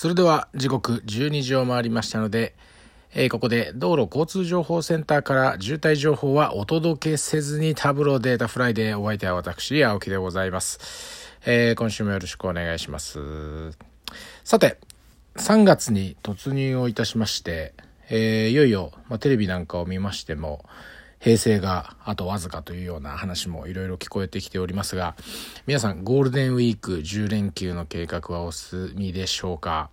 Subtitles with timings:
[0.00, 2.54] それでは時刻12時を回りましたので、
[3.12, 11.36] えー、ここで道路交通情報センターから渋滞情報はお届けせずに Tableau Data Friday お相手は私、青木でございます。
[11.44, 13.72] えー、今週もよろしくお願いします。
[14.42, 14.78] さて、
[15.36, 17.74] 3月に突入をいたしまして、
[18.08, 20.64] えー、いよいよ、まあ、テレビなんかを見ましても、
[21.20, 25.14] 平成があとわずかというような話もいろいろ聞こえてきておりますが、
[25.66, 29.90] 皆さんゴールデンウィーク10連休の計画はお済みでしょうか？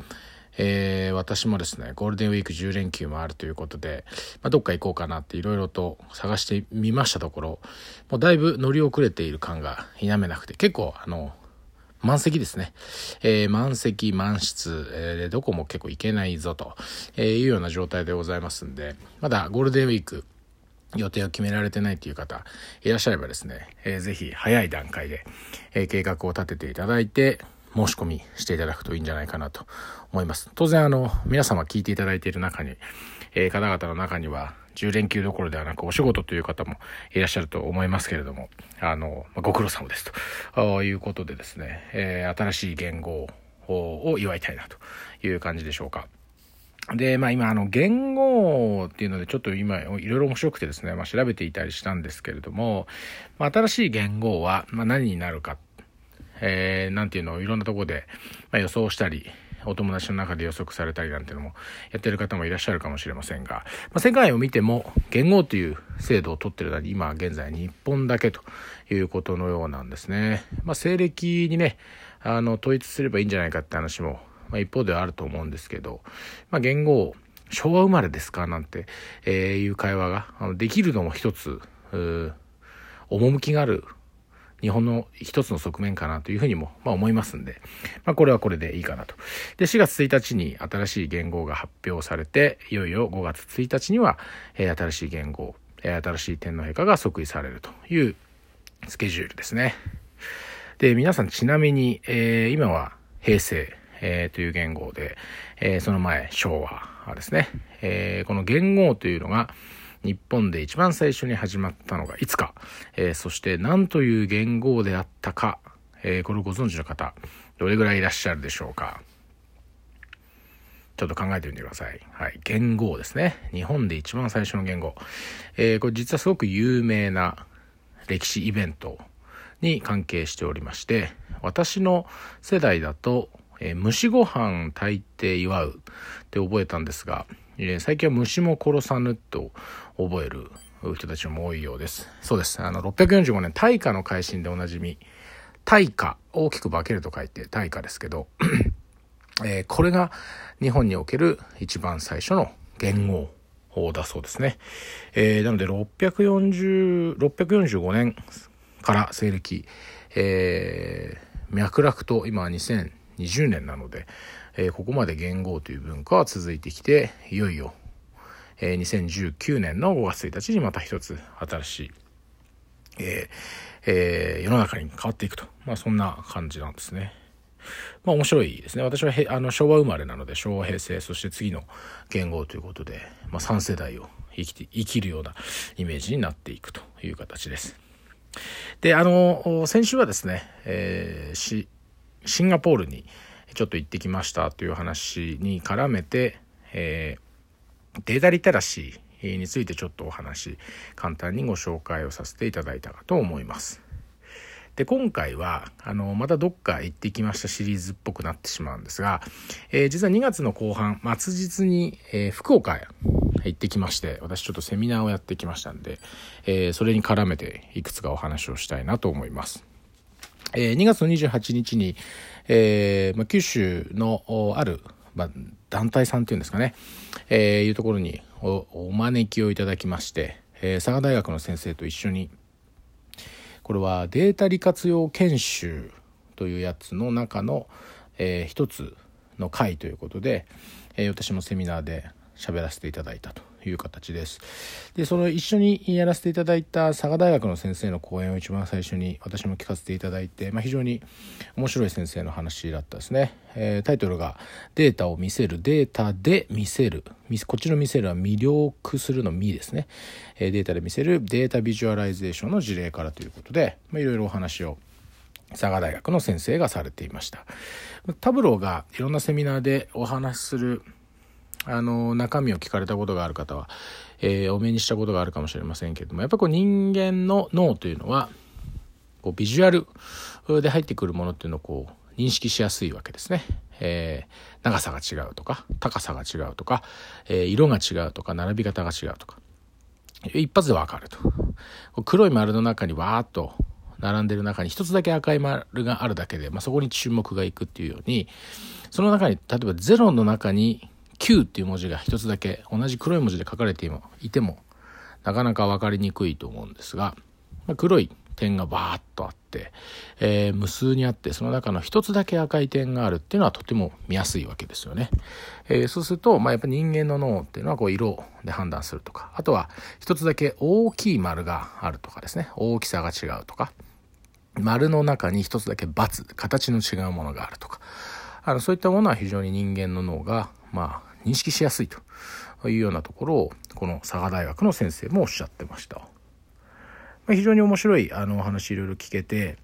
[0.58, 4.06] えー、私もですね、ゴールデンウィーク10連休もあるということで、
[4.42, 7.60] まあ、どっか行こうかなっていろいろと探してみましたところ、
[8.10, 11.34] もうだいぶ乗り遅れている感が否めなくて、結構あの、
[12.02, 12.74] 満席ですね。
[13.22, 16.76] えー、満席、満室、えー、どこも結構行けないぞと、
[17.18, 20.24] えいうような状態でございますんで、まだゴールデンウィーク、
[20.96, 22.46] 予定を決められてないという方
[22.82, 25.26] いらっしゃればですね、えー、ぜひ早い段階で、
[25.74, 27.40] えー、計画を立てていただいて、
[27.76, 29.68] 申し込みしていただくといいんじゃないかなと
[30.12, 30.50] 思います。
[30.56, 32.76] 当然あの、皆様聞いていただいている中に、
[33.36, 36.76] えー、方々の中には、10連休どころではなくお仕事という方も
[37.12, 40.12] いらっしゃると思いますけれども、あの、ご苦労様です
[40.54, 43.28] ということでですね、えー、新しい言語
[43.68, 44.78] を祝いたいなと
[45.26, 46.08] いう感じでしょうか。
[46.96, 52.88] で、まあ今、あの、言語っていうので、ちょっと今、いろいろ面白くてですね、まあ調べていたりしたんですけれども、
[53.40, 55.58] まあ新しい言語は、まあ何になるか、
[56.40, 58.06] えー、なんていうのをいろんなところで、
[58.52, 59.26] まあ、予想したり、
[59.66, 61.54] お友達の中で予測されたりなんていうのも
[61.92, 68.42] やってる方もいらっしゃるかもしれませんが、まあ、世界を見ても言語という制度を取ってるのは今現在日本だけと
[68.90, 70.44] いうことのようなんですね。
[70.64, 71.78] まあ、西暦にね、
[72.22, 76.02] あの、統一すればいいんじゃないかって話もまあ、一方ではあると思うんですけど、
[76.52, 77.16] まあ、言語
[77.50, 78.48] 昭和生まれですか？
[78.48, 78.88] なんて、
[79.26, 81.62] えー、いう会話ができるのも一つ、
[83.10, 83.86] 趣がある
[84.62, 87.62] 日本の一つの側面かなというふうにも、まあ、思いますんで、
[88.06, 89.16] まあ、これはこれでいいかなと。
[89.58, 94.18] で、4月1日に新しい言語が発表されて、いよいよ5月1日には、
[94.56, 98.16] えー、新しい言語、えー、新しい天皇陛下が即位されるという
[98.88, 99.76] スケジュールですね。
[100.80, 105.18] で、皆さんちなみに、えー、今は平成、えー、という言語で、
[105.60, 107.50] えー、その前、昭和ですね。
[107.82, 109.54] えー、この元号というのが、
[110.04, 112.54] 日本で一番最初に始まったのがいつか、
[112.96, 115.60] えー、そして何という元号であったか、
[116.04, 117.14] えー、これをご存知の方、
[117.58, 119.02] どれぐらいいらっしゃるでしょうか。
[120.98, 122.00] ちょっと考えてみてください。
[122.12, 122.40] はい。
[122.44, 123.36] 元号ですね。
[123.54, 124.96] 日本で一番最初の言語。
[125.56, 127.46] えー、これ実はすごく有名な
[128.08, 128.98] 歴史イベント
[129.62, 132.08] に関係しておりまして、私の
[132.42, 133.30] 世代だと、
[133.60, 137.26] えー、虫ご飯炊いて祝うって覚えたんですが、
[137.58, 139.52] えー、最近は虫も殺さぬと
[139.98, 140.52] 覚える
[140.96, 142.08] 人たちも多いようです。
[142.22, 142.62] そうです。
[142.62, 144.98] あの、645年、大化の改新でおなじみ、
[145.66, 148.28] 大化、大きく化けると書いて大化ですけど、
[149.44, 150.12] えー、これが
[150.62, 154.58] 日本における一番最初の元号だそうですね。
[155.14, 158.16] えー、なので640、645年
[158.82, 159.66] から西暦、
[160.16, 164.08] えー、脈絡と今は2000 20年なので、
[164.56, 167.74] えー、ここまで元号という文化は続いてきて、いよいよ、
[168.60, 171.92] えー、2019年の5月1日にまた一つ新しい、
[173.00, 173.30] え
[173.86, 175.46] えー、世の中に変わっていくと。
[175.66, 177.14] まあそんな感じなんですね。
[178.04, 178.84] まあ面白いですね。
[178.84, 181.64] 私はへあの昭和生まれなので、昭和平成、そして次の
[182.10, 185.36] 元号ということで、まあ3世代を生きて、生きるような
[185.76, 187.76] イメージになっていくという形です。
[188.82, 191.68] で、あの、先週はですね、えー、し、
[192.28, 193.06] シンガポールに
[193.54, 196.40] ちょっと行ってきましたという話に絡めて、
[196.74, 200.58] えー、データリテラシーについてちょっとお話
[200.96, 203.82] 簡単にご紹介をさせていただいたかと思います。
[204.78, 209.22] で、今回は、あの、またどっか行ってきましたシリーズっぽくなってしまうんですが、
[209.72, 212.88] えー、実は2月の後半、末日に、えー、福岡へ
[213.44, 215.98] 行ってきまして、私ちょっとセミナーをやってきましたんで、
[216.46, 219.67] えー、それに絡めていくつかお話をしたいなと思います。
[220.54, 221.96] えー、2月の28日に、
[222.48, 224.24] えーまあ、九州の
[224.56, 224.82] ある、
[225.16, 225.30] まあ、
[225.70, 226.74] 団体さんっていうんですかね、
[227.30, 232.30] えー、いうところにお招きをいただきまして、えー、佐賀大学の先生と一緒に
[233.64, 235.92] これはデータ利活用研修
[236.36, 237.68] というやつの中の、
[238.18, 238.96] えー、一つ
[239.40, 240.46] の会ということで、
[240.96, 243.42] えー、私もセミナーで喋らせていただいたと。
[243.66, 244.40] いう形です。
[244.96, 251.02] で、その一緒にやらせていただいた佐賀大学の先生の講演を一番最初に私も聞かせていただいて、まあ、非常に
[251.56, 253.34] 面白い先生の話だったですね。
[253.56, 254.38] えー、タイトルが
[254.76, 257.04] データを見せる、データで見せる。
[257.46, 259.88] こっちの見せるは魅力するのみですね。
[260.40, 264.78] えー、データで見せる data visualization の事例からということで、ま、いろいろお話を
[265.52, 267.46] 佐賀大学の先生がされていました
[268.20, 270.82] Tableau がいろんなセミナーでお話しする
[271.66, 273.70] あの中身を聞かれたことがある方は、
[274.22, 278.30] えー、お目にしたことがあるかもしれませんけれどもやっぱこう人間の脳というのは
[279.22, 279.88] こうビジュアル
[280.62, 283.44] で入ってくるものっていうのをこう認識しやすいわけですね。
[283.80, 286.82] えー、長さが違うとか高さが違うとか、
[287.30, 289.38] えー、色が違うとか並び方が違うとか
[290.34, 291.20] 一発でわかると
[292.04, 293.54] 黒い丸の中にわーっと
[294.00, 298.28] 並んでる中に一つだけ赤い丸があるだけで、まあ、そこに注目がいくっていうように
[298.90, 300.90] その中に例えば0の中に
[301.20, 303.90] 9っていう文字が一つだけ同じ黒い文字で書かれて
[304.22, 304.60] いても
[305.24, 307.16] なかなか分かりにくいと思うんですが、
[307.66, 309.74] ま、黒い点がバーッとあって、
[310.20, 315.10] えー、無数にあってその中の一つだけ赤い点があるっていうのはとても見やすいわけですよね。
[315.68, 319.70] えー、そうすると、まあ、やっぱり人間の脳っていうのはこう色で判断するとかあとは
[320.00, 322.50] 一つだけ大きい丸があるとかですね。
[322.56, 323.72] 大きさが違うとか。
[324.60, 327.80] 丸の中に一つだけ×形の違うものがあるとか。
[328.44, 332.00] あのそういったものは非常に人間の脳がまあ認識しやすいと
[332.70, 336.02] いうようなところをこの佐賀大学の先生もおっしゃってました。
[337.28, 339.58] ま非常に面白いあのお話いろいろ聞けて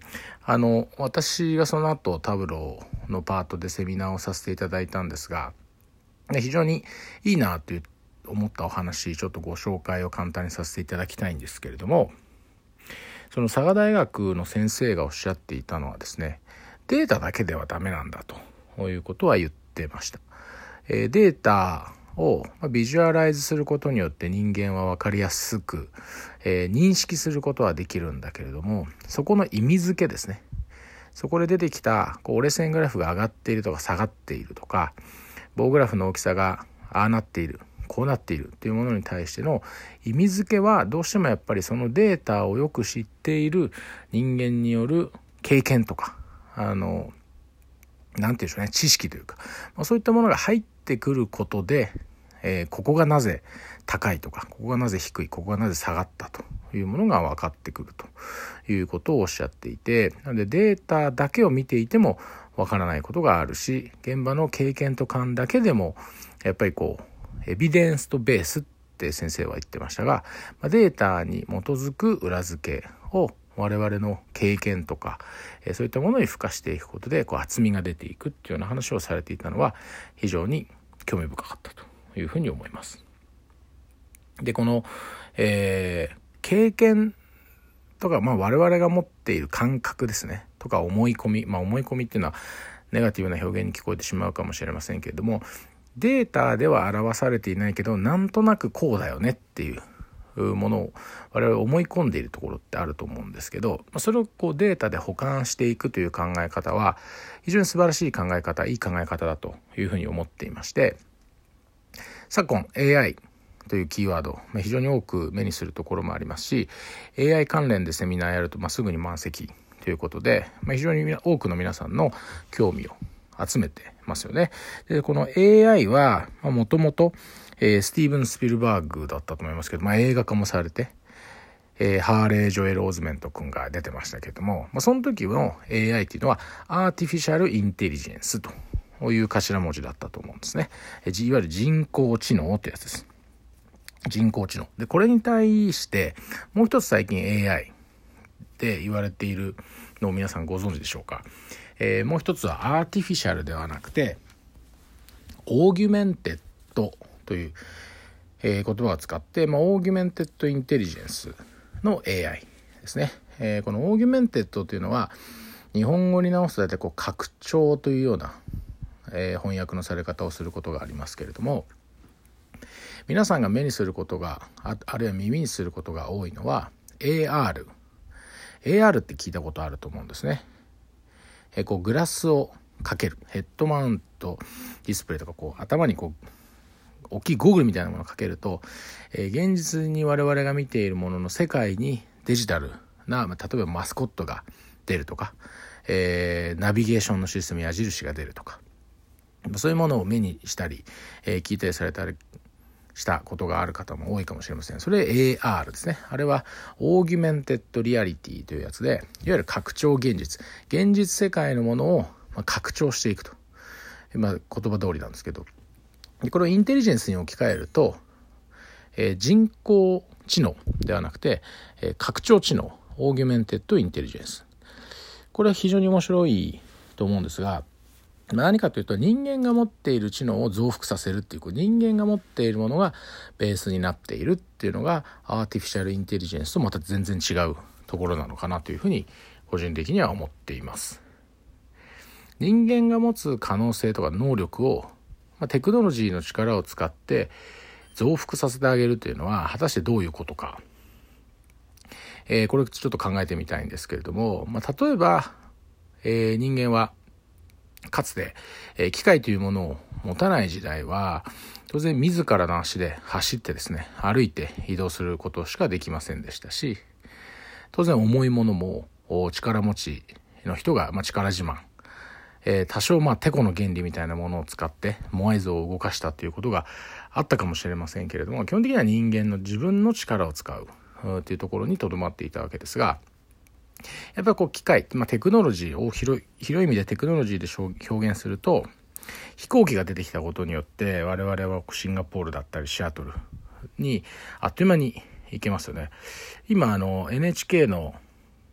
[0.44, 5.52] あの私がその後タブローのパートでセミナーをさせていただいたんですが
[6.32, 6.82] 非常に
[7.24, 7.82] いいなという
[8.26, 12.10] 思ったお話ちょっとご紹介を簡単にさせていただきたいんですけれども
[13.32, 16.40] その佐賀大学の先生がおっしゃっていたのはですね
[16.88, 20.20] データだけではダメなんだということは言ってました。
[20.92, 25.88] えデータをビジュアライズすることによって人間は分かりやすく、
[26.44, 30.42] え、認識することはできるんだけれどもそこの意味付けですね。
[31.14, 34.92] そこで出てきたこう折れ線グラフが上がっているとか下がっているとか
[35.54, 39.62] 棒グラフの大きさがああなっているこうなっているというものに対しての
[40.04, 43.72] 意味付けはどうしてもやっぱりそのデータをよく知っている
[44.12, 45.12] 人間による
[45.42, 46.16] 経験とか
[46.54, 47.12] あの
[48.16, 49.36] 何て言うんでしょうね知識というか、
[49.76, 51.92] ま、そういったものが入ってくることで
[52.42, 53.42] えー、ここがなぜ
[53.86, 56.44] 高いとかここがなぜ低いここがなぜ下がったと
[56.76, 58.06] いうものが分かってくると
[58.72, 62.18] いうことをおっしゃっていてなのでデータだけを見ていても
[62.56, 65.96] 分からないことがあるし現場の経験と勘だけでも
[66.44, 66.98] やっぱりこ
[67.46, 68.62] うエビデンスとベースっ
[68.98, 70.24] て先生は言ってましたが
[70.62, 73.30] データに基づく裏付けを
[73.60, 75.18] 我々の経験とか、
[75.64, 79.74] えそういったものに付加していくことでこう厚みが出ていくっていうような話をされていたのは
[80.16, 80.66] 非常に
[81.06, 81.84] 興味深かったと
[82.18, 83.04] いうふうに思います。
[84.42, 84.84] で、この、
[85.36, 87.14] えー、経験
[87.98, 92.34] とか、まあ我々が持っている感覚ですね、とか思い込み、まあ思い込みっていうのは
[92.92, 95.42] ネガティブな表現に聞こえてしまうかもしれませんけれども、
[95.96, 99.82] データでは表されていないけど、なんとなくこうだよねっていう
[100.36, 100.92] ものを
[101.32, 106.96] 我々思い込んでいるところってあると思うんですけどそれをこうデータで保管していくという考え方は
[107.42, 110.96] 非常に素晴らしい考え方いい考え方だというふうに思っていまして
[112.28, 113.16] 昨今 AI
[113.68, 116.68] というキーワード、非常に多く目にするところもありますし
[117.18, 119.48] AI 関連でセミナーやると、まあ、すぐに満席
[119.82, 122.10] ということで、まあ、非常に多くの皆さんの
[122.50, 122.90] 興味を
[123.44, 124.50] 集めてますよね。
[124.88, 127.12] でこの AI はもともと
[127.60, 130.90] えスティーブン・スピルバーグだったと思いますけど、まあ、映画化もされて、
[131.78, 138.50] えー、ハーレー・ジョエル・オズメント君が出てましたけども、まあ、その時の AI っていうのはartificial intelligence と
[139.12, 140.70] いう頭文字だったと思うんですね。
[141.06, 143.06] いわゆる人工知能ってやつです。
[144.08, 144.66] 人工知能。
[144.78, 146.14] で、これに対して、
[146.54, 147.72] もう一つ最近 AI
[148.58, 149.56] で言われている
[150.00, 151.22] のを皆さんご存知でしょうか。
[151.78, 154.18] えー、もう一つは artificial ではなくて、
[155.46, 156.92] augmented
[157.30, 157.52] という、
[158.42, 161.34] えー、言葉を使って、まあ、 augmented intelligence
[161.82, 162.46] の AI
[162.82, 163.12] ですね。
[163.38, 165.10] えー、この augmented というのは、
[165.72, 168.34] 日本語に直すと大体こう拡張というような
[169.12, 171.66] えー、翻訳のされ方をすることがありますけれども
[173.08, 176.70] 皆さんが目にすることがあ、あるいは耳にすることが多いのは
[177.00, 177.66] AR
[178.64, 180.44] AR って聞いたことあると思うんですね。
[181.56, 184.38] えー、こうグラスをかけるヘッドマウント
[184.84, 186.26] ディスプレイとかこう頭にこう
[187.10, 188.60] 大きいゴーグルみたいなものをかけると、
[189.12, 192.70] えー、現実に我々が見ているものの世界にデジタル
[193.06, 194.44] な、まあ、例えばマスコットが
[194.86, 195.34] 出るとか、
[195.88, 198.60] えー、ナビゲーションのシステム矢印が出るとか
[199.56, 200.84] そういうものを目にしたり、
[201.24, 202.16] えー、聞いたりされたり
[202.94, 204.80] したことがある方も多いかもしれません。
[204.80, 205.04] それ
[205.40, 205.98] AR ですね。
[206.10, 206.44] あれは
[206.78, 210.44] augmented reality というやつで、いわゆる拡張現実。
[210.68, 212.06] 現実世界のものを
[212.44, 213.32] 拡張していくと。
[214.14, 215.46] ま、言葉通りなんですけど。
[216.28, 217.96] これをインテリジェンスに置き換えると、
[218.96, 221.42] えー、人工知能ではなくて、
[221.80, 224.44] えー、拡張知能、オーギュメンテッドインテリジェンス。
[225.32, 226.60] これは非常に面白い
[226.96, 227.64] と思うんですが
[228.32, 232.94] 何かというと人間が持っている知能を増幅させるっていう人間が持っているものが
[233.38, 239.06] ベースになっているっていうのがアーティフィシャルインテリジェンスとまた全然違うところなのかなというふうに
[239.46, 241.02] 個人的には思っています。
[242.38, 244.86] 人間が持つ可能性とか能力を、
[245.40, 247.30] まあ、テクノロジーの力を使って
[247.94, 250.60] 増幅させてあげるというのは果たしてどういうことか、
[252.28, 255.32] えー、これちょっと考えてみたいんですけれども、まあ、例えば、
[256.04, 256.92] えー、人間は
[257.90, 258.34] かつて、
[258.76, 261.24] えー、機械というものを持たない時代は
[261.68, 266.78] 当然自らの足で走ってですね歩いて移動することしかできませんでしたし
[267.72, 268.88] 当然重いものも
[269.32, 270.02] 力持ち
[270.44, 271.58] の人が、まあ、力自慢、
[272.44, 276.66] えー、多少まあテコの原理みたいなものを使ってモアイ像を動かしたということが
[277.12, 280.66] あったかもしれませんけれども基本的には人間の自分の力を使う
[281.18, 282.98] っていうところにとどまっていたわけですが
[284.14, 287.46] やっぱりこう機械、まあ、テクノロジーを広い広い意味でテクノロジーで
[287.88, 288.66] 表現すると
[289.36, 293.12] 飛行機が出てきたことによって我々はシンガポールだったりシアトル
[293.78, 294.04] に
[294.40, 295.90] あっという間に行けますよね。
[296.48, 297.94] 今あの NHK の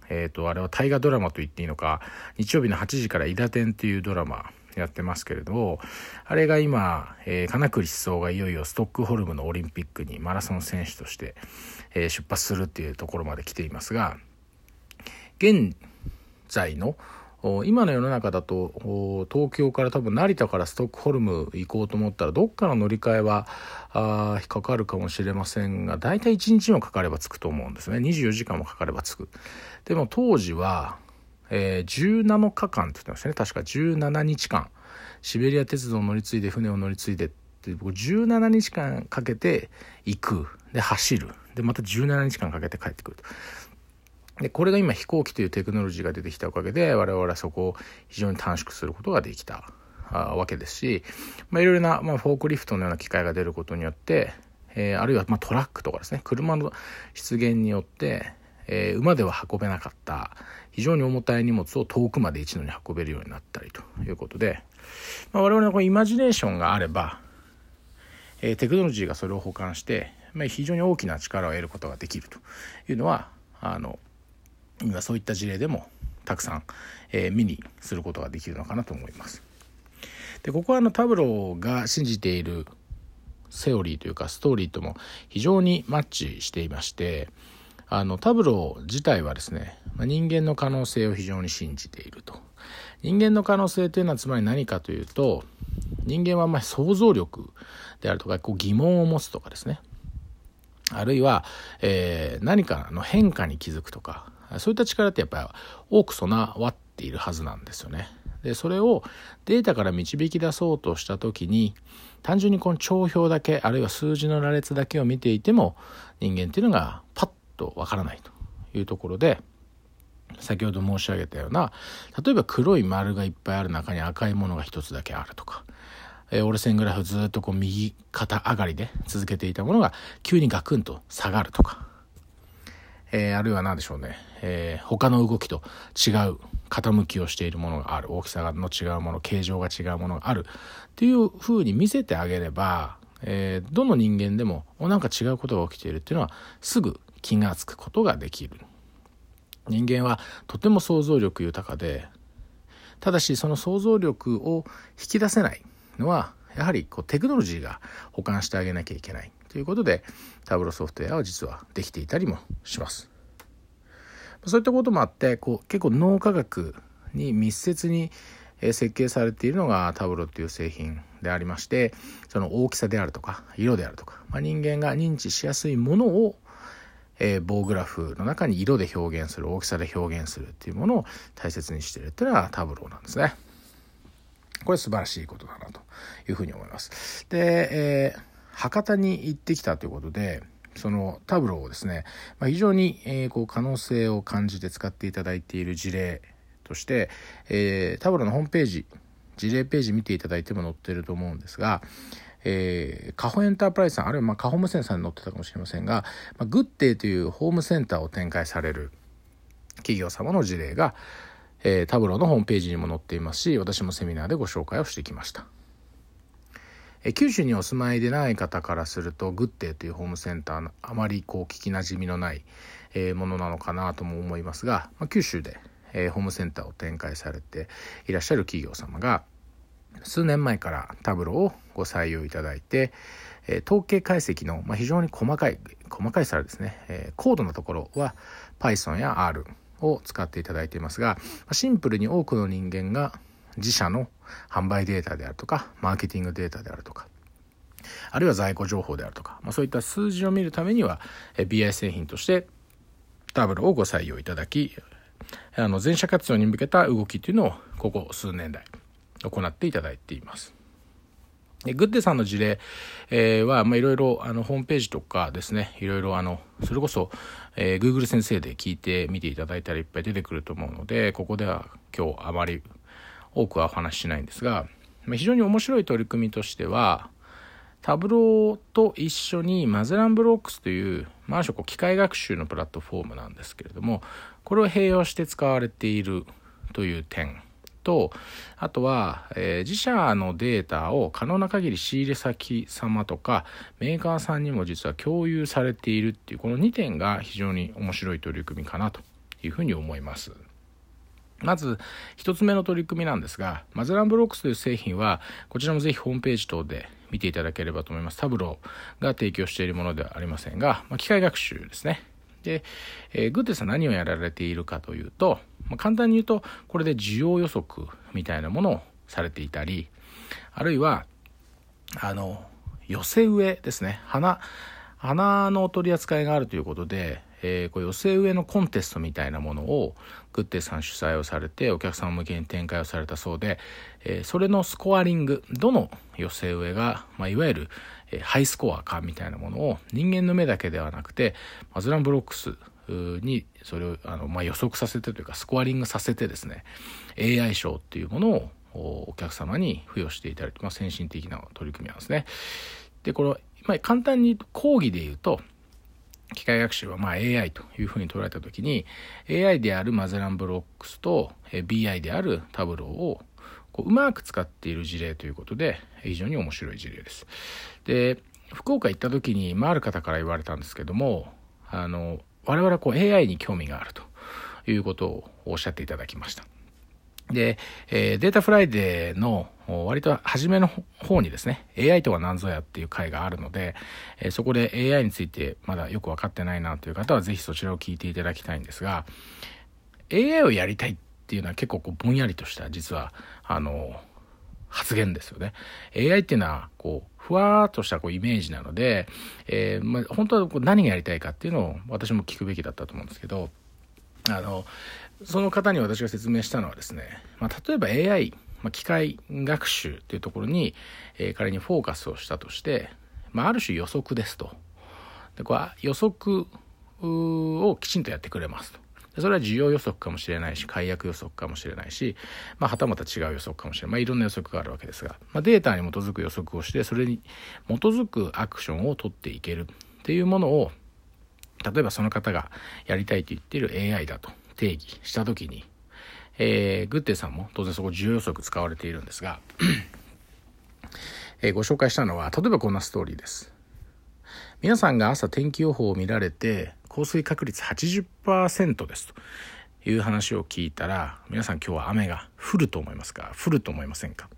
[0.10, 2.02] えっ、ー、とあれは大河ドラマと言っていいのか
[2.38, 5.80] 日曜日の8時から「伊田天」っていうドラマやってますけれど
[6.26, 11.36] あれが今、えー、金栗思想がいよいよストックホルムのオリンピックにマラソン選手として、
[11.94, 14.18] えー、出発するっていうところまで来ていますが
[15.40, 15.76] 現
[16.48, 16.96] 在の
[17.66, 23.48] 今の世の中だと東京から多分成田からストックホルム行こうと思ったらどっかの乗り換えは
[23.92, 27.98] あかかるかもしれませんが大体1日もかかれば着くと思うんですね。
[27.98, 29.30] 24時間もかかれば着く。
[29.86, 30.98] でも当時は、
[31.52, 33.36] えー、17日間って言ってましたね。
[33.36, 34.70] 確か17日間。
[35.22, 37.30] シベリア鉄道を乗り継いで船を乗り継いでっ
[37.62, 39.70] て17日間かけて
[40.06, 40.48] 行く。
[40.74, 41.30] で走る。
[41.56, 43.24] でまた17日間かけて帰ってくると。
[44.42, 47.76] で、これが今飛行機というテクノロジーが出てきたおかげで、我々はそこを
[48.08, 49.72] 非常に短縮することができた
[50.12, 51.04] わけですし、
[51.50, 54.34] まあ、いろいろな、まあ、フォークリフトのような機械が出ることによって、
[54.76, 56.72] えー、あるいは、まあ、トラックとかですね、車の
[57.14, 58.32] 出現によって、
[58.68, 60.32] えー、馬では運べなかった
[60.72, 64.62] 非常に重たい荷物を遠くまで一度に運べるようになったりということで、
[65.32, 67.20] まあ、我々のこのイマジネーションがあれば、
[68.42, 72.40] えー、テクノロジーがそれを補完して、まあ、非常に大きな力を得ることができると
[72.92, 73.30] いうのは
[73.60, 73.98] あの
[74.82, 75.88] 今そういった事例でも
[76.26, 76.64] たくさん、
[77.12, 79.42] えー、見にすることができるのかなと思います。
[80.44, 82.68] でここはあのタブローが信じている
[83.50, 84.96] セオリーというかストーリーとも
[85.30, 87.30] 非常にマッチしていまして
[87.88, 92.40] あのタブロー自体はですね、ま、人間の可能性を非常に信じていると
[93.02, 95.44] 人間の可能性というのはつまり何かというと
[96.06, 97.52] 人間はま想像力
[98.02, 99.80] であるとかこう疑問を持つとかですね
[100.92, 101.44] あるいは、
[101.82, 105.48] えー、何かの変化に気づくとかそういった力ってやっぱり
[105.90, 108.08] 多く備わっているはずなんですよね。
[108.44, 109.04] でそれを
[109.46, 111.74] データから導き出そうとした時に
[112.24, 115.76] 単純にこの帳票だけあるいは数字の羅列だけを見ていても
[116.20, 118.32] 人間っていうのがパッとわからないと
[118.78, 119.42] いうところで
[120.40, 121.72] 先ほど申し上げたような
[122.24, 125.64] 例えば黒い丸がいっぱいある中に赤いものが一つだけあるとか、
[126.32, 131.88] え、折れ線グラフずっとこう右肩上がりで続けていたものが急にガクンと下がるとか
[133.12, 135.62] えー、あるいは何でしょうね、えー、他の動きと
[135.96, 136.38] 違う
[136.70, 138.12] 傾きをしているものがある。
[138.12, 140.46] 大きさの違うもの形状が違うものがある。
[140.48, 148.60] っていうふうに見せてあげれば、えー、どの人間でもおなんか違うことが起きているっていうのはすぐ気が付くことができる。
[149.68, 152.06] 人間はとても想像力豊かで
[153.00, 154.64] ただしその想像力を
[155.00, 155.62] 引き出せない
[156.00, 159.32] のはやはりこうテクノロジーが保管してあげなきゃいけない。
[159.50, 160.04] ということで
[160.46, 163.10] タブロソフトウェアは実はできていたりもします。
[164.46, 166.76] そういったこともあってこう結構脳科学
[167.14, 168.12] に密接に
[168.62, 171.94] 設計されているのがタブロっていう製品でありまして
[172.28, 176.36] その大きさであるとか色であるとか、まあ、人間が認知しやすいものを、
[177.20, 183.36] えー、棒グラフの中に色で表現する大きさで表現するっていうものを大切にしているっていうのはタブローなんですね。
[184.66, 185.82] これ素晴らしいことだなと
[186.28, 187.26] いうふうに思います。
[187.30, 190.42] で、えー博多に行ってきたということで、
[190.76, 192.06] そのタブローをですね、
[192.40, 196.24] まあ、非常に、えー、こう可能性を感じて使っていただいている事例
[196.64, 197.12] として、
[197.50, 198.86] えー、タブローのホームページ、
[199.38, 201.84] 事例ページ見ていただいても載ってると思うんですが、
[202.44, 206.04] えー、カホエンタープライズさん、あるいはまあカホームセンさんに載ってたかもしれませんが、
[206.40, 208.92] まあ、グッデイというホームセンターを展開される
[209.78, 210.96] 企業様の事例が、
[211.64, 215.46] えー、タブローのホームページにも載っていますし、私もセミナーでご紹介をしてきました。
[217.08, 222.44] え九州にお住まいでない方からするとグッデイというホームセンターのあまりこう聞きなじみのない、
[222.94, 225.58] えものなのかなとも思いますが、まあ、九州で、
[225.94, 227.70] え、ホームセンターを展開されて
[228.10, 229.24] いらっしゃる企業様が
[230.04, 232.92] 数年前からタブロをご採用いただいて、
[233.48, 235.60] え、統計解析の、ま、非常に細かい
[235.90, 238.16] 細かいさですね、え、高度なところは
[238.60, 239.46] Python や R
[239.80, 241.18] を使っていただいていますが
[241.54, 243.14] シンプルに多くの人間が
[243.58, 244.08] 自社の
[244.50, 247.08] 販売データであるとかマーケティングデータであるとか
[248.12, 251.00] あるいは在庫情報であるとか、まあ、そういった数字を見るためには
[251.38, 252.48] BI 製品として
[253.34, 254.76] タブロをご採用いただき
[255.56, 258.64] あの全社活動に向けた動きというのをここ数年来
[259.24, 260.54] 行っていただいています。
[261.66, 262.60] でグッデさんの事例、
[263.10, 267.10] えー、は、まあ、いろいろあのホームページとかですねいろいろあのそれこそ、
[267.56, 272.62] えー、Google 先生で聞いてみていただいたらいっぱい出てくると思うのでここでは今日あまり
[273.42, 274.68] 多くはお話ししないんですが、
[275.16, 277.10] 非常に面白い取り組みとしては
[277.82, 284.02] タブローと一緒にマゼランブロックスという、まあ、ある種機械学習のプラットフォームなんですけれども
[284.44, 286.26] これを併用して使われている
[286.74, 287.42] という点
[287.84, 288.12] と
[288.58, 293.46] あとは、えー、自社のデータを可能な限り仕入れ先様とか
[293.80, 299.00] メーカーさんにも実は共有されているっていうこの2点が非常に面白い取り組みかなと
[299.42, 300.34] いうふうに思います。
[301.40, 301.78] まず
[302.18, 308.18] 1つ目の取り組みなんですがマゼランブロックスという製品はこちらもぜひホームページ等で見ていただければと思います。
[308.18, 312.04] タブローが提供しているものではありませんが、まあ、機械学習ですね。
[312.44, 312.64] で、
[313.14, 315.40] えー、グッデスは何をやられているかというと、
[315.70, 319.90] まあ、簡単に言うとこれで需要予測みたいなものをされていたり
[320.54, 321.06] あるいは
[322.00, 322.46] あの
[322.88, 324.02] 寄せ植えですね。
[324.06, 324.40] 花
[324.98, 329.96] 花の取り扱いがあるということで、えー、こう寄せ植えのコンテストみたいなものを
[330.34, 333.60] グッデさん主催をされてお客さん向けに展開をされたそうで、
[334.04, 337.70] えー、それのスコアリングどの寄せ植えが、まあ、いわゆる
[338.12, 341.34] えハイスコアかみたいなものを人間の目だけではなくて
[341.74, 342.56] マズランブロックス
[342.88, 346.64] にそれをあの、まあ、予測させてというかスコアリングさせてですね
[347.20, 348.50] AI 賞っていうものを
[349.10, 352.26] お客様に付与していただいて、まあ、先進的な取り組みなんですね。
[353.04, 355.42] でこれ、ま、簡単に講義で言うと
[356.34, 358.86] 機械学習はまあ AI というふうに捉えた時に
[359.30, 363.22] AI であるマゼランブロックスと BI であるタブローを
[363.72, 367.26] こううまく使っている事例ということで非常に面白い事例です。
[367.86, 368.18] で
[368.54, 371.34] 福岡行った時に、まあ、ある方から言われたんですけども
[371.70, 374.04] あの我々はこう AI に興味があると
[374.72, 376.46] いうことをおっしゃっていただきました。
[377.32, 377.58] で、
[377.90, 383.76] えー、 Data Friday の割と初めの方にですね、AI とは何ぞやっていう回があるので、
[384.20, 389.06] えー、そこで AI についてまだよく分かってないなという方はぜひそちらを聞いていただきたいんですが、
[390.12, 390.96] AI をやりたいっ
[391.28, 393.14] ていうのは結構こうぼんやりとした実は
[393.44, 394.00] あの
[394.70, 395.54] 発言ですよね。
[395.96, 399.08] AI っていうのはこうふわーっとしたこうイメージなので、
[399.48, 403.50] えーまあ、本当はこう何がやりたいかっていうのを私も聞くべきだったと思うんですけど
[404.30, 404.66] あの
[405.24, 407.04] その方に私が説明したのはですね、
[407.40, 410.76] まあ、例えば AI、まあ、機械学習っていうところに、
[411.18, 412.90] えー、仮にフォーカスをしたとして、
[413.32, 414.52] まあ、ある種予測ですと。
[415.36, 416.48] でこれ予測
[417.02, 418.80] をきちんとやってくれますと。
[419.22, 422.16] それは需要予測かもしれないし解約予測かもしれないし、
[422.60, 427.20] まあ、はたまた違う予測かもしれない、まあ、いろんな予測があるわけですが、まあ、データに基づく予測をしてそれに
[427.68, 429.66] 基づくアクションを取っていけるっ
[430.04, 430.72] ていうものを
[431.64, 432.52] 例えばその方が
[432.86, 435.64] やりたいと言っている AI だと定義した時に、
[436.38, 439.40] えー、グッテさんも当然そこ需要予測使われているんですが
[441.42, 443.54] えー、ご紹介したのは例えばこんなストーリーです。
[444.62, 449.14] 皆さんが朝天気予報を見られて降水確率80%ですと。
[449.86, 453.32] いう話を聞いたら皆さん今日は雨が降ると思いますか？
[453.42, 454.30] 降ると思いませんか？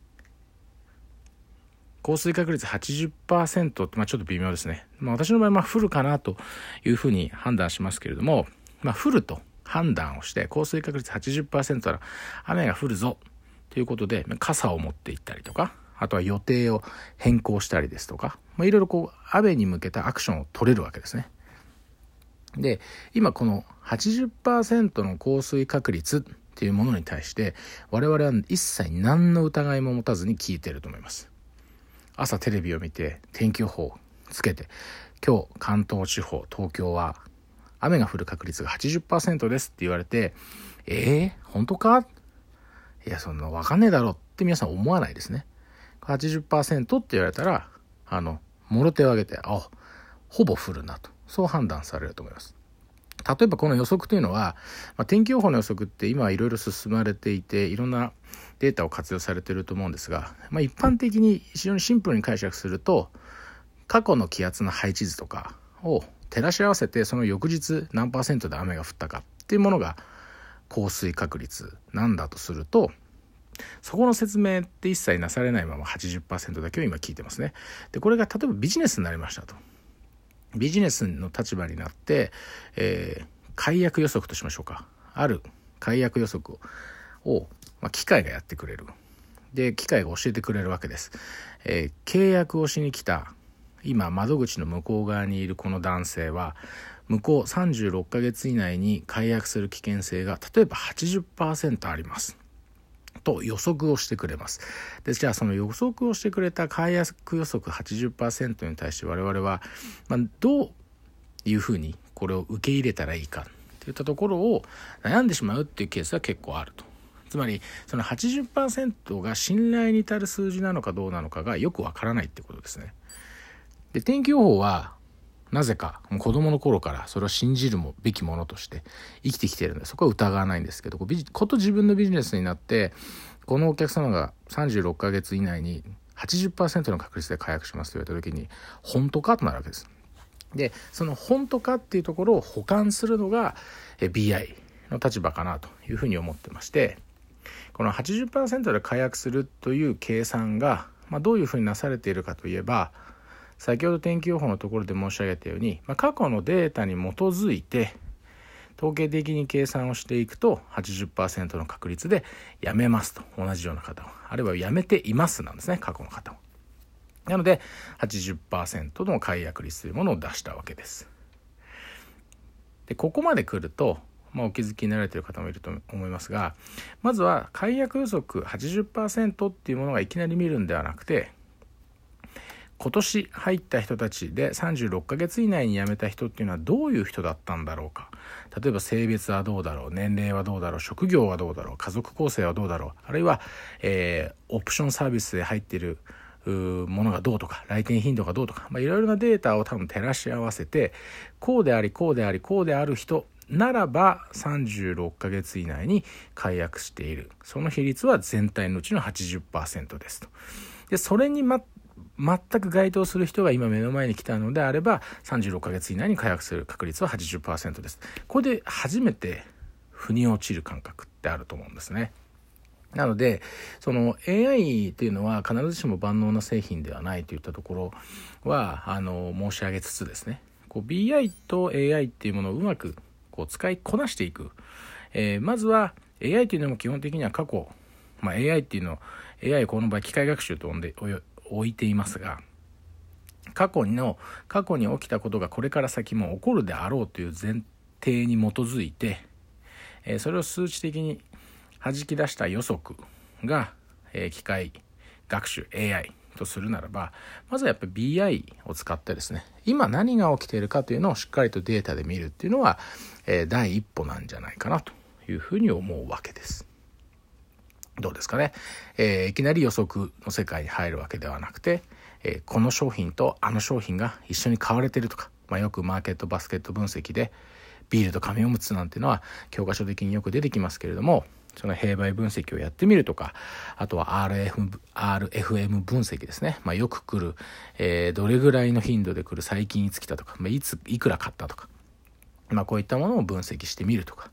[2.04, 4.86] 降水確率80%って、まあ、ちょっと微妙ですね。
[5.00, 6.38] まあ、私の場合、まあ、降るかなと
[6.86, 8.46] いうふうに判断しますけれども、
[8.84, 12.00] まあ、降ると判断をして、降水確率80%なら
[12.44, 13.18] 雨が降るぞ
[13.70, 16.82] ということで、傘を持って行ったりとか、あとは予定を
[17.18, 21.30] 変更したりですとか、まあ、いろいろこう、雨に向けたアクションを取れるわけですね。
[22.58, 22.80] で、
[23.14, 27.54] 今この80%の降水確率っていうものに対して、
[27.92, 31.30] 我々は一切何の疑いも持たずに聞いてると思います。
[32.16, 34.00] 朝テレビを見て天気予報を
[34.32, 34.68] つけて、
[35.24, 37.16] 今日関東地方、東京は
[37.80, 40.34] 雨が降る確率が80%ですって言われて、
[40.86, 42.06] えー、本当か？
[43.08, 45.46] いや、そんなわかんねえだろって皆さん思わないですね。
[46.02, 47.68] 80%って言われたら、
[48.08, 48.40] あの、
[48.70, 49.70] もろ手を挙げて、あ、
[50.28, 51.10] ほぼ降るなと。
[51.28, 52.56] そう判断されると思います。
[53.28, 54.56] 例えばこの予測というのは、
[54.98, 58.12] まあ、天気予報の予測って今はいろいろ進まれていて、いろんな
[58.60, 63.10] データを活用されていると思うんですが、まあ、一般的に非常にシンプルに解釈すると、
[63.88, 69.98] 過去の気圧の配置図とかを照らし合わせて、その翌日何パーセントで雨が降ったかっていうものが、
[70.70, 72.92] 降水確率なんだとすると
[73.82, 77.54] そこの説明って一切なされないまま80%だけを今聞いてますね。
[77.92, 79.56] でこれが例えばビジネスになりましたと。
[80.56, 82.32] ビジネスの立場になって、
[82.76, 84.86] えー、解約予測としましょうか。
[85.14, 85.44] ある
[85.80, 86.58] 解約予測
[87.26, 87.48] を、
[87.82, 88.86] まあ、機械がやってくれる。
[89.54, 91.12] で、機械が教えてくれるわけです。
[91.66, 93.34] えー、契約をしに来た、
[93.84, 96.56] 今窓口の向こう側にいるこの男性は、
[97.08, 102.38] 向こう36ヶ月以内に解約する危険性が例えば80%あります。
[103.24, 104.62] と予測をしてくれます。
[105.04, 109.62] で、じゃあその予測をしてくれた解約予測80%に対して我々は、
[110.08, 110.70] まあ、どう
[111.46, 113.48] いうふうにこれを受け入れたらいいか
[113.80, 114.64] といったところを
[115.04, 116.86] 悩んでしまうっていうケースは結構あると。
[117.30, 122.94] つまりその80%が信頼に至る数字なのかどうなのかがよくわからないってことですね。
[123.94, 124.94] で天気予報は
[125.52, 128.84] なぜかもう子供の頃からそれを信じるもべきものとして
[129.24, 131.06] 生きてきてるんでそこは疑わないんですけどこ
[131.48, 132.94] と自分のビジネスになって
[133.46, 135.84] このお客様が36ヶ月以内に
[136.18, 138.48] 80%の確率で解約しますと言われた時に
[138.84, 139.90] 本当かとなるわけです。
[140.54, 143.56] でその本当かっていうところを補完するのが
[144.00, 144.56] BI
[144.90, 146.98] の立場かなというふうに思ってまして
[147.74, 152.92] この80%で解約するという計算が、まあ、どういうふうになされているかといえば
[153.60, 157.94] 先ほど天気予報のところで申し上げたように、まあ、過去のデータに基づいて
[158.78, 162.24] 統計的に計算をしていくと80%の確率で
[162.62, 163.22] やめますと。
[163.38, 164.06] 同じような方を。
[164.30, 165.78] あるいはやめていますなんですね。
[165.78, 166.36] 過去の方を。
[167.26, 167.60] なので
[168.00, 171.10] 80%の解約率というものを出したわけです。
[172.86, 174.00] でここまで来ると
[174.32, 176.54] まあ、お気づきになられてる方もいると思いますが
[177.02, 181.32] まずは解約予測80%っていうものがいきなり見るんではなくて
[182.80, 188.10] 今年入った人たちで36ヶ月以内に辞めた人っていうのはどういう人だったんだろうか
[188.58, 193.42] 例えば性別はどうだろう年齢はどうだろう職業はどうだろう家族構成はどうだろうあるいは、
[193.82, 195.98] えー、オプションサービスで入っている
[196.46, 200.94] ものがどうとか来店頻度がどうとか、いろいろなデータを多分照らし合わせて
[201.40, 206.04] こうでありこうでありこうである人ならば36ヶ月以内に
[206.36, 210.28] 解約しているその比率は全体のうちの80%ですと。
[210.90, 211.62] でそれに、ま、
[212.20, 218.00] 全く該当する人が今目の前に来たのであれば36ヶ月以内に解約する確率は80%です。
[218.28, 219.44] これで初めて
[219.92, 222.12] 腑に落ちる感覚ってあると思うんですね。
[222.96, 223.42] なので、
[223.80, 227.92] その AI っていうのは必ずしも万能な製品ではないといったところ
[228.44, 232.96] は、あの、申し上げつつですね、こう BI と AI っていうものをうまく
[233.32, 234.52] こう使いこなしていく。
[235.14, 237.68] えー、まずは AI というのも基本的には過去、
[238.22, 238.98] まあ、AI っていうのを
[239.44, 240.94] AI この場合機械学習と呼んで
[241.52, 242.40] 置いていますが
[243.54, 247.62] 過去の過去に起きたことがこれから先も起こるであろうという前
[248.02, 249.20] 提に基づいて、
[250.06, 251.20] え、それを数値的に
[251.84, 252.96] 弾き出した予測
[253.44, 253.74] が、
[254.14, 254.72] え、機械
[255.28, 257.12] 学習 AI とするならば
[257.50, 262.80] まずはやっぱり BI を使ってですね今何が起きているかというのをしっかりとデータで見るっていうのは、
[263.28, 264.94] え、第一歩なんじゃないかなと
[265.30, 266.69] いうふうに思うわけです。
[268.00, 268.54] どうですかね、
[268.98, 271.82] えー、いきなり予測の世界に入るわけではなくて、
[272.24, 277.32] えー、この商品とあの商品が一緒に買われてるとか、まあ、よくマーケットバスケット分析で
[277.90, 283.34] ビールと紙おむつなんていうのは教科書的によく出てきますけれどもその併売分析をやってみるとか
[283.76, 287.36] あとは RF RFM 分析ですね、まあ、よく来る、
[287.78, 291.68] えー、どれぐらいの頻度で来る最近いつ来たとか、まあ、いついくら買ったとか、
[292.50, 294.30] まあ、こういったものを分析してみるとか。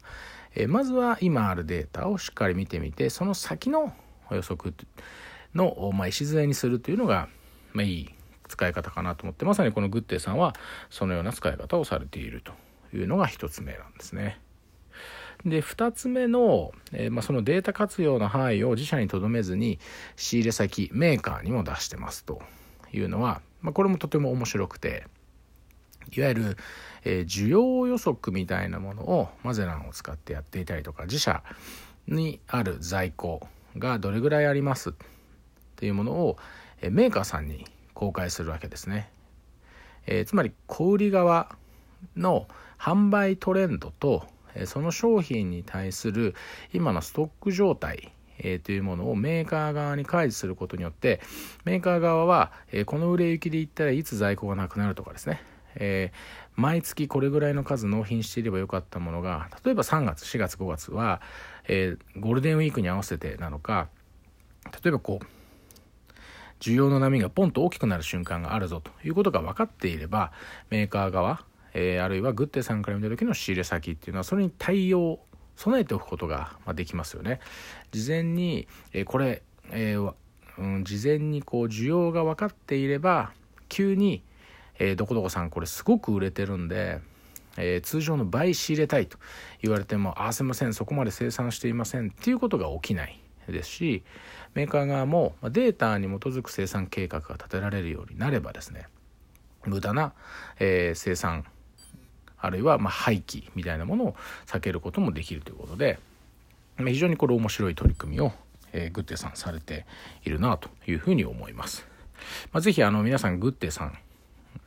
[0.57, 3.93] えまずは今あるデータをしっかり見てみてその先の
[4.31, 4.75] 予測
[5.55, 7.29] の、まあ、礎にするというのが、
[7.73, 8.09] まあ、いい
[8.49, 10.55] 使い方かなと思ってまさにこのグッテイさんは
[10.91, 12.53] そのような使い方をされていると
[12.97, 14.41] いうのが1つ目なんですね。
[15.45, 19.79] で2つ目の、えー、まあ、そのデータ活用の範囲を自社にとどめずに
[20.17, 22.41] 仕入れ先メーカーにも出してますと
[22.93, 25.07] いうのは、まあ、これもとても面白くて
[26.13, 26.57] いわゆる、
[27.09, 31.45] え、需要予測みたいなものをマゼランを使ってやっていたりとか自社
[32.09, 33.47] にある在庫
[33.79, 34.93] がどれぐらいありますっ
[35.77, 36.37] ていうものを、
[36.83, 37.65] え、メーカーさんに
[37.95, 39.09] 公開するわけですね。
[40.09, 41.55] え、つまり小売側
[42.17, 44.27] の販売トレンドと
[44.65, 46.35] その商品に対する
[46.73, 51.21] 今のストック状態え、というものをメーカー側に開示することによって
[51.65, 55.41] メーカー側は、え、この売れ行きで言ったらいつ在庫がなくなるとかですね
[55.77, 61.21] えー、毎月これぐらいの数納品していればよかったものが例えば3月4月5月は、
[61.69, 63.89] えー、ゴールデンウィークに合わせてなのか
[64.83, 65.27] 例えばこう
[66.61, 70.33] 需要の波がポンと大きくなる瞬間があるぞということが分かっていれば
[70.71, 75.21] メーカー側、えー、あるいはグッテさんから見た時の仕入れ先っていうのはそれに対応
[75.57, 77.41] 備えておくことができますよね。
[77.91, 80.15] 事前に、えこれ、えー、
[80.59, 83.33] うん、事前にこう需要が分かっていれば
[83.69, 84.23] 急に、
[84.79, 87.01] えー、どこどこさんこれすごく売れてるんで、
[87.57, 89.19] えー、通常の倍仕入れたいと
[89.63, 94.03] 言われてもあすいませんそこまで生産していませんっていうことが起きないですし
[94.55, 98.89] メーカー側もデータに基づく生産計画が立てられるようになればですね
[99.65, 100.13] 無駄な、
[100.59, 101.45] えー、生産
[102.39, 105.99] あるいはま廃棄みたいなものを避けることもできるということで
[106.79, 108.33] 非常にこれ面白い取り組みを、
[108.73, 109.87] えー、グッテさんされて
[110.25, 111.87] いるなというふうに思います。
[112.53, 113.99] まあ、ぜひあの皆さんグッテさん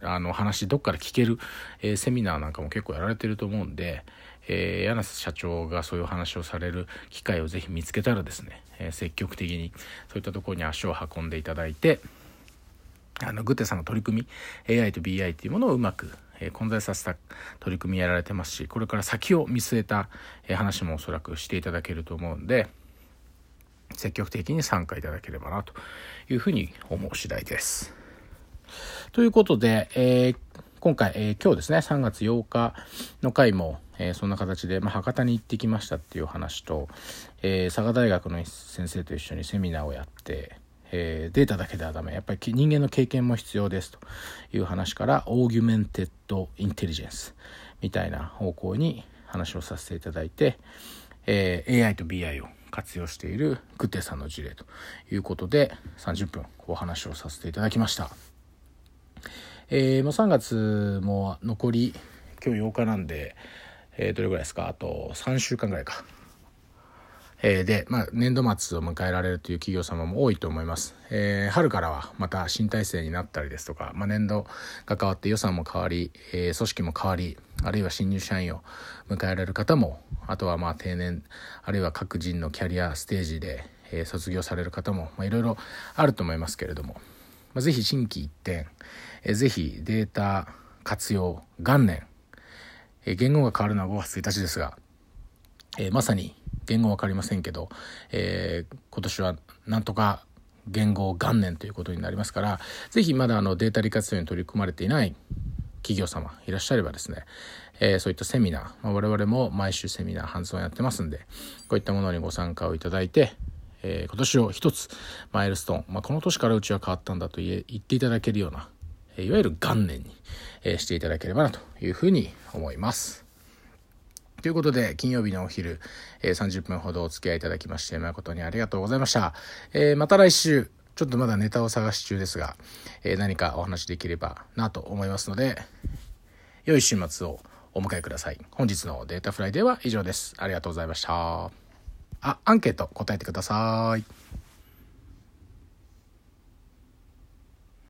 [0.02, 1.40] あの話どっから聞ける、
[1.82, 4.04] えー、セミナーなんかも結構やられてると思うんで、
[4.48, 9.72] えー、柳瀬社長がそういう話をされる機会をぜひ見つけたらですね、えー、積極的に
[10.08, 12.00] そういったところに足を運んでいただいて
[13.22, 14.26] あのグテさんの取り組
[14.68, 16.10] み AI と BI というものをうまく
[16.40, 17.16] え混在させた
[17.60, 20.10] 取り組みやられてますしこれから先を見据えた、
[20.48, 22.68] え話もおそらくしていただけると思うんで
[23.96, 25.74] 積極的に参加いただければなと
[26.30, 27.99] いうふうに思う次第です。
[29.12, 30.36] ということで、えー、
[30.80, 32.76] 今回、えー、今日ですね3月8日
[33.22, 36.88] の回も、えー、そんな形で、まあ、博多に行ってきましたっていう話と、
[37.42, 40.58] え佐賀大学の先生と一緒にセミナーをやって
[40.92, 44.00] えー、データだけではダメやっぱり人間の経験も必要ですと
[44.52, 47.36] いう話からオーギュメンテッドインテリジェンス
[47.82, 50.58] みたいな方向に話をさせていただいて、
[51.28, 54.66] えー、AI と BI を活用しているグッテさんの事例と
[55.12, 58.29] いうことで30分お話をさせていただきました。
[59.70, 61.94] えー、もう3月も残り
[62.44, 63.36] 今日8日なんで、
[63.98, 64.68] えー、どれぐらいですか？
[64.68, 66.04] あと3週間ぐらいか
[67.42, 70.94] えー、で、まあ、年度末を迎えられるという企業様も多いと思います。
[71.10, 74.46] えー、春からはまた新体制になったりですとか、まあ、年度
[74.86, 78.62] が変わって予算も変わり、えー、組織も変わり、あるいは新入社員を
[79.10, 81.24] 迎えられる方も、あとはまあ定年、
[81.64, 85.56] あるいは各人のキャリアステージで、え、卒業される方も、まあ、いろいろ
[85.96, 86.96] あると思いますけれども、
[87.54, 88.68] まあ、ぜひ新規一点、
[89.24, 90.48] え、ぜひデータ
[90.84, 92.06] 活用元年、
[93.06, 94.78] えー、言語が変わるのは5月1日ですが、
[95.78, 97.70] えー、まさに言語分かりませんけど、
[98.12, 99.36] えー、今年は
[99.68, 100.26] なんとか
[100.68, 102.60] 言語元年ということになりますから、
[102.92, 105.16] ぜひまだあのデータ利活用に取り組まれていない
[105.82, 107.26] 企業様いらっしゃればですね、
[107.80, 111.20] えー、そういったセミナー、まあ、我々も毎週セミナー、ハンズオンやってますんで、
[111.68, 113.34] こういったものにご参加をいただいて、
[113.82, 114.90] えー、今年を一つ
[115.32, 118.70] マイルストーン、まあ、この年からうちは変わったんだと言え言っていただけるような、
[119.24, 120.16] いわゆる元年に、
[120.64, 123.26] え、していただければなというふうに思います。
[124.42, 125.80] ということで、金曜日のお昼、
[126.22, 129.34] え、30分ほどお付き合いいただきまして、誠にありがとうございました。
[129.74, 132.56] え、また来週、ちょっとまだネタを探し中ですが、
[133.04, 135.62] え、何かお話できればなと思いますので、
[136.66, 137.40] 良い週末を
[137.74, 138.40] お迎えください。
[138.52, 140.36] 本日の Data Friday は以上です。
[140.38, 141.52] ありがとうございました。
[142.22, 144.19] あ、アンケート答えてください。